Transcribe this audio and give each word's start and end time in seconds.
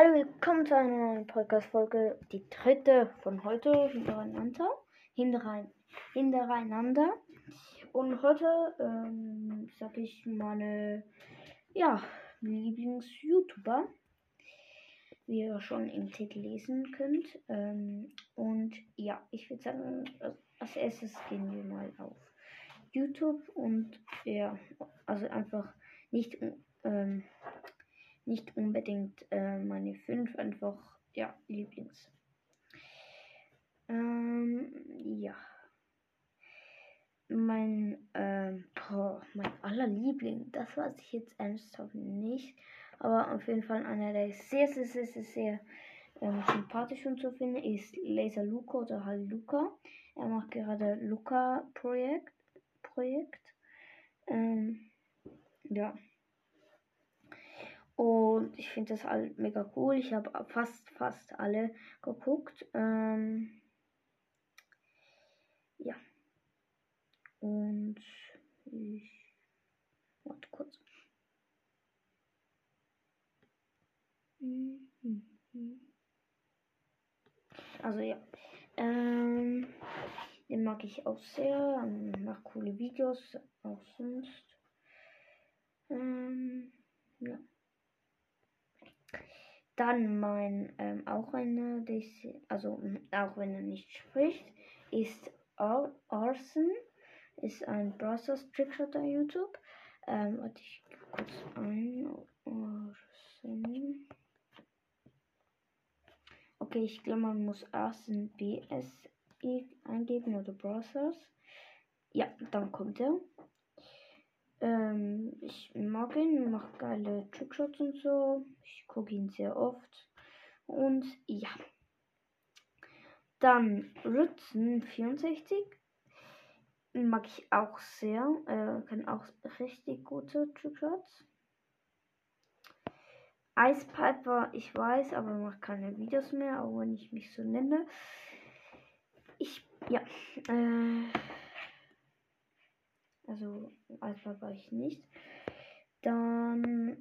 Hallo, 0.00 0.14
willkommen 0.14 0.64
zu 0.64 0.76
einer 0.76 0.96
neuen 0.96 1.26
Podcast-Folge. 1.26 2.20
Die 2.30 2.48
dritte 2.50 3.10
von 3.24 3.42
heute 3.42 3.88
hintereinander. 3.88 4.68
Hinterein, 5.14 5.72
hintereinander. 6.12 7.14
Und 7.90 8.22
heute 8.22 8.76
ähm, 8.78 9.68
sage 9.76 10.02
ich 10.02 10.24
meine 10.24 11.02
ja, 11.74 12.00
Lieblings-YouTuber, 12.42 13.88
wie 15.26 15.40
ihr 15.40 15.60
schon 15.60 15.88
im 15.88 16.12
Titel 16.12 16.38
lesen 16.42 16.92
könnt. 16.92 17.26
Ähm, 17.48 18.12
und 18.36 18.76
ja, 18.94 19.20
ich 19.32 19.50
würde 19.50 19.64
sagen, 19.64 20.04
als 20.60 20.76
erstes 20.76 21.12
gehen 21.28 21.50
wir 21.50 21.64
mal 21.64 21.92
auf 21.98 22.16
YouTube 22.92 23.48
und 23.48 23.98
ja, 24.24 24.56
also 25.06 25.26
einfach 25.26 25.74
nicht 26.12 26.38
ähm, 26.84 27.24
nicht 28.28 28.56
unbedingt 28.56 29.26
äh, 29.30 29.58
meine 29.58 29.94
fünf, 29.94 30.36
einfach 30.36 30.76
ja, 31.14 31.34
Lieblings. 31.48 32.10
Ähm, 33.88 34.72
ja. 35.20 35.34
Mein, 37.28 37.98
ähm, 38.14 38.64
boah, 38.74 39.22
mein 39.34 39.52
aller 39.62 39.86
Liebling, 39.86 40.50
das 40.52 40.76
weiß 40.76 40.98
ich 40.98 41.12
jetzt 41.12 41.38
ernsthaft 41.38 41.94
nicht. 41.94 42.56
Aber 43.00 43.34
auf 43.34 43.46
jeden 43.46 43.62
Fall 43.62 43.84
einer, 43.84 44.12
der 44.12 44.30
sehr, 44.32 44.68
sehr, 44.68 44.86
sehr, 44.86 45.06
sehr, 45.06 45.24
sehr 45.24 45.60
ähm, 46.20 46.42
sympathisch 46.46 47.06
und 47.06 47.20
zu 47.20 47.30
finden 47.32 47.62
ist 47.62 47.96
Laser 47.96 48.44
Luca 48.44 48.78
oder 48.78 49.04
halt 49.04 49.28
Luca. 49.30 49.70
Er 50.16 50.26
macht 50.26 50.50
gerade 50.50 50.94
Luca 50.94 51.66
Projekt. 51.74 52.32
Projekt. 52.82 53.42
Ähm, 54.26 54.90
ja. 55.64 55.94
Und 58.38 58.56
ich 58.56 58.68
finde 58.70 58.94
das 58.94 59.02
halt 59.02 59.36
mega 59.36 59.68
cool. 59.74 59.96
Ich 59.96 60.14
habe 60.14 60.30
fast, 60.44 60.88
fast 60.90 61.32
alle 61.40 61.74
geguckt. 62.02 62.64
Ähm, 62.72 63.60
ja. 65.78 65.96
Und 67.40 67.98
ich. 68.66 69.34
Warte 70.22 70.48
kurz. 70.52 70.78
Also 77.82 77.98
ja. 77.98 78.18
Ähm, 78.76 79.66
den 80.48 80.62
mag 80.62 80.84
ich 80.84 81.04
auch 81.06 81.20
sehr. 81.34 81.84
Macht 82.20 82.44
coole 82.44 82.78
Videos. 82.78 83.36
Auch 83.64 83.84
sonst. 83.96 84.44
Ähm, 85.90 86.72
ja. 87.18 87.36
Dann 89.78 90.18
mein, 90.18 90.72
ähm, 90.78 91.06
auch 91.06 91.32
einer, 91.32 91.84
also 92.48 92.82
auch 93.12 93.36
wenn 93.36 93.54
er 93.54 93.62
nicht 93.62 93.88
spricht, 93.96 94.44
ist 94.90 95.30
Ar 95.54 95.94
Arsen, 96.08 96.68
ist 97.36 97.66
ein 97.68 97.96
Browser 97.96 98.36
Trickshot 98.56 98.96
auf 98.96 99.04
YouTube. 99.04 99.56
Ähm, 100.08 100.38
warte 100.38 100.60
ich 100.60 100.84
kurz 101.12 101.30
ein. 101.54 102.08
Arsen. 102.44 104.08
Okay, 106.58 106.82
ich 106.82 107.04
glaube, 107.04 107.20
man 107.20 107.44
muss 107.44 107.64
Arsen 107.72 108.30
BS 108.36 109.08
eingeben 109.84 110.34
oder 110.34 110.52
Browsers. 110.52 111.16
Ja, 112.12 112.26
dann 112.50 112.72
kommt 112.72 112.98
er. 112.98 113.20
Ähm, 114.60 115.36
ich 115.40 115.70
mag 115.98 116.14
ihn, 116.14 116.50
macht 116.52 116.78
geile 116.78 117.28
Trickshots 117.32 117.80
und 117.80 117.98
so. 117.98 118.46
Ich 118.62 118.86
gucke 118.86 119.12
ihn 119.12 119.28
sehr 119.30 119.56
oft. 119.56 120.08
Und 120.66 121.04
ja. 121.26 121.48
Dann 123.40 123.92
Rützen 124.04 124.82
64. 124.82 125.56
Mag 126.92 127.26
ich 127.26 127.52
auch 127.52 127.78
sehr. 127.78 128.22
Äh, 128.46 128.86
kann 128.86 129.08
auch 129.08 129.24
richtig 129.58 130.04
gute 130.04 130.52
Trickshots. 130.54 131.24
Ice 133.58 133.86
Piper, 133.86 134.50
ich 134.52 134.72
weiß, 134.72 135.14
aber 135.14 135.34
macht 135.34 135.62
keine 135.62 135.98
Videos 135.98 136.30
mehr, 136.30 136.62
auch 136.62 136.78
wenn 136.78 136.94
ich 136.94 137.10
mich 137.10 137.34
so 137.34 137.42
nenne. 137.42 137.86
Ich, 139.38 139.68
ja, 139.90 140.00
äh, 140.48 141.02
also 143.26 143.68
war 144.40 144.52
ich 144.52 144.70
nicht. 144.70 145.02
Dann 146.02 146.60
mh, 146.60 146.96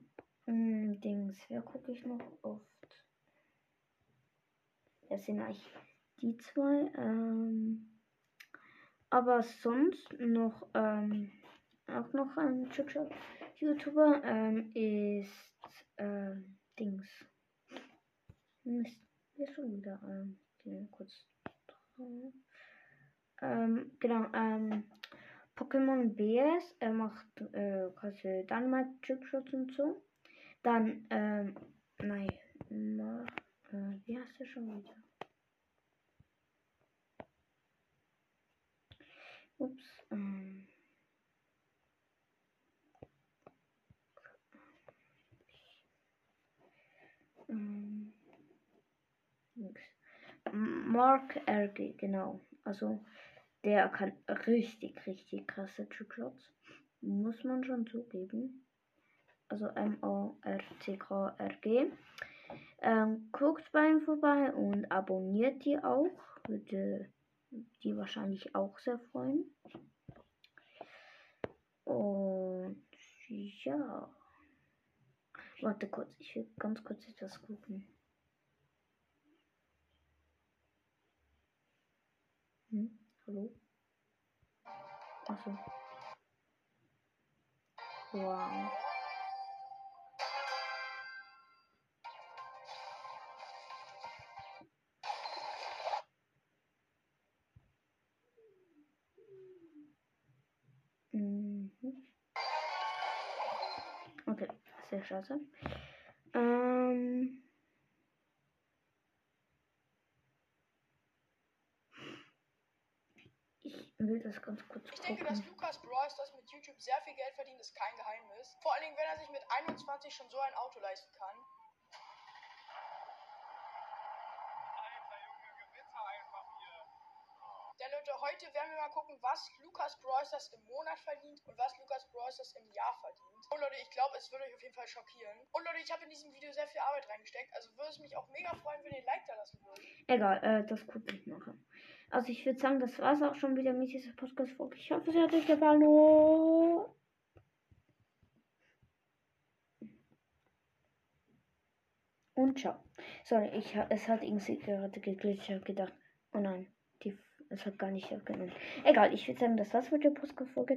hm, 0.45 1.01
Dings, 1.01 1.37
wer 1.49 1.61
gucke 1.61 1.91
ich 1.91 2.05
noch 2.05 2.21
oft? 2.41 2.63
Das 5.09 5.25
sind 5.25 5.39
eigentlich 5.39 5.65
die 6.21 6.37
zwei. 6.37 6.91
Ähm, 6.95 7.99
aber 9.09 9.43
sonst 9.43 10.19
noch 10.19 10.67
ähm, 10.73 11.31
auch 11.87 12.11
noch 12.13 12.35
ein 12.37 12.69
YouTuber 13.57 14.21
ähm, 14.23 14.71
ist 14.73 15.31
ähm, 15.97 16.57
Dings. 16.77 17.07
Mist, 18.63 18.99
hier 19.35 19.47
schon 19.53 19.71
wieder 19.71 19.99
ähm, 20.03 20.89
kurz. 20.91 21.25
Ähm, 23.41 23.91
genau, 23.99 24.25
ähm, 24.33 24.83
Pokémon 25.57 26.15
BS, 26.15 26.75
er 26.79 26.93
macht 26.93 27.41
äh, 27.51 27.89
quasi 27.95 28.45
dann 28.47 28.69
mal 28.69 28.85
Trickshots 29.01 29.51
und 29.53 29.73
so. 29.73 30.01
Dann, 30.61 31.07
ähm, 31.09 31.55
nein, 31.99 32.29
äh, 32.69 33.97
wie 34.05 34.19
heißt 34.19 34.39
der 34.39 34.45
schon 34.45 34.67
wieder? 34.67 34.95
Ups, 39.57 40.03
ähm. 40.11 40.67
ähm 47.49 48.13
Mark 50.51 51.35
RG, 51.47 51.97
genau. 51.97 52.39
Also 52.63 52.99
der 53.67 53.89
kann 53.89 54.13
richtig, 54.47 55.05
richtig 55.05 55.45
krasse 55.45 55.87
Trickshots. 55.89 56.49
Muss 57.01 57.43
man 57.43 57.65
schon 57.65 57.85
zugeben. 57.85 58.65
Also 59.49 59.67
M-O-R-C-K-R-G. 59.67 60.31
Ähm, 62.79 63.29
guckt 63.33 63.69
bei 63.73 63.89
ihm 63.89 63.99
vorbei 64.03 64.53
und 64.53 64.89
abonniert 64.89 65.65
die 65.65 65.77
auch. 65.79 66.17
Würde 66.47 67.11
die 67.83 67.97
wahrscheinlich 67.97 68.55
auch 68.55 68.79
sehr 68.79 68.99
freuen. 69.11 69.53
Und 71.83 72.85
ja. 73.27 74.09
Warte 75.59 75.89
kurz, 75.89 76.07
ich 76.19 76.33
will 76.37 76.49
ganz 76.57 76.81
kurz 76.85 77.05
etwas 77.09 77.41
gucken. 77.41 77.85
Hm? 82.69 82.97
Hallo? 83.27 83.51
Achso. 85.27 85.57
Wow. 88.11 88.71
Mhm. 101.11 101.71
Okay, 104.27 104.47
sehr 104.89 105.03
scheiße. 105.03 105.39
Ähm. 106.33 107.46
Will 113.99 114.19
das 114.21 114.41
ganz 114.41 114.61
kurz 114.67 114.85
Ich 114.93 115.01
denke, 115.01 115.25
dass 115.25 115.43
Lukas 115.45 115.81
Bryce 115.81 116.15
das 116.17 116.33
mit 116.35 116.45
YouTube 116.49 116.79
sehr 116.79 117.01
viel 117.01 117.15
Geld 117.15 117.33
verdient, 117.33 117.59
ist 117.59 117.75
kein 117.75 117.95
Geheimnis. 117.97 118.55
Vor 118.61 118.73
allen 118.73 118.83
Dingen, 118.83 118.97
wenn 118.97 119.09
er 119.09 119.17
sich 119.17 119.29
mit 119.29 119.41
21 119.49 120.13
schon 120.13 120.29
so 120.29 120.39
ein 120.39 120.53
Auto 120.53 120.79
leisten 120.79 121.11
kann. 121.17 121.35
Ja, 127.79 127.85
Leute, 127.93 128.11
heute 128.21 128.53
werden 128.53 128.71
wir 128.71 128.77
mal 128.77 128.89
gucken, 128.89 129.17
was 129.21 129.51
Lukas 129.63 129.95
Bryce 130.01 130.49
im 130.53 130.63
Monat 130.65 130.97
verdient 130.99 131.41
und 131.45 131.57
was 131.57 131.77
Lukas 131.77 132.07
Bryce 132.09 132.55
im 132.57 132.69
Jahr 132.73 132.97
verdient. 133.01 133.45
Und 133.51 133.59
Leute, 133.61 133.75
ich 133.81 133.89
glaube, 133.91 134.17
es 134.17 134.31
würde 134.31 134.45
euch 134.45 134.55
auf 134.55 134.61
jeden 134.61 134.73
Fall 134.73 134.87
schockieren. 134.87 135.37
Und 135.51 135.63
Leute, 135.63 135.77
ich 135.83 135.91
habe 135.91 136.03
in 136.03 136.09
diesem 136.09 136.33
Video 136.33 136.51
sehr 136.53 136.67
viel 136.67 136.81
Arbeit 136.81 137.07
reingesteckt, 137.07 137.53
also 137.53 137.69
würde 137.77 137.89
es 137.89 137.99
mich 137.99 138.15
auch 138.15 138.27
mega 138.29 138.53
freuen, 138.55 138.83
wenn 138.83 138.93
ihr 138.93 138.97
ein 138.97 139.05
Like 139.05 139.27
da 139.27 139.35
lassen 139.35 139.59
würdet. 139.61 139.85
Egal, 140.07 140.43
äh, 140.43 140.65
das 140.65 140.85
gucke 140.87 141.13
ich 141.13 141.27
nachher. 141.27 141.53
Also 142.09 142.31
ich 142.31 142.45
würde 142.45 142.59
sagen, 142.59 142.79
das 142.79 142.97
war 142.99 143.13
es 143.13 143.21
auch 143.21 143.35
schon 143.35 143.57
wieder 143.57 143.73
mit 143.73 143.91
dieser 143.91 144.13
Podcast-Folge. 144.13 144.77
Ich 144.77 144.91
hoffe, 144.91 145.09
es 145.09 145.15
hat 145.15 145.33
euch 145.33 145.45
gefallen. 145.45 145.83
Und 152.35 152.59
ciao. 152.59 152.75
Sorry, 153.23 153.49
ich, 153.57 153.75
es 153.89 154.07
hat 154.07 154.23
irgendwie 154.23 154.57
gerade 154.57 154.99
geglitscht. 154.99 155.49
Ich 155.49 155.55
habe 155.55 155.65
gedacht, 155.65 155.93
oh 156.33 156.39
nein, 156.39 156.67
die, 157.03 157.17
es 157.49 157.65
hat 157.65 157.77
gar 157.79 157.91
nicht 157.91 158.11
abgenommen. 158.11 158.51
Egal, 158.85 159.13
ich 159.13 159.27
würde 159.27 159.39
sagen, 159.39 159.57
das 159.57 159.73
war's 159.73 159.91
mit 159.91 160.03
der 160.03 160.11
Podcast-Folge. 160.11 160.75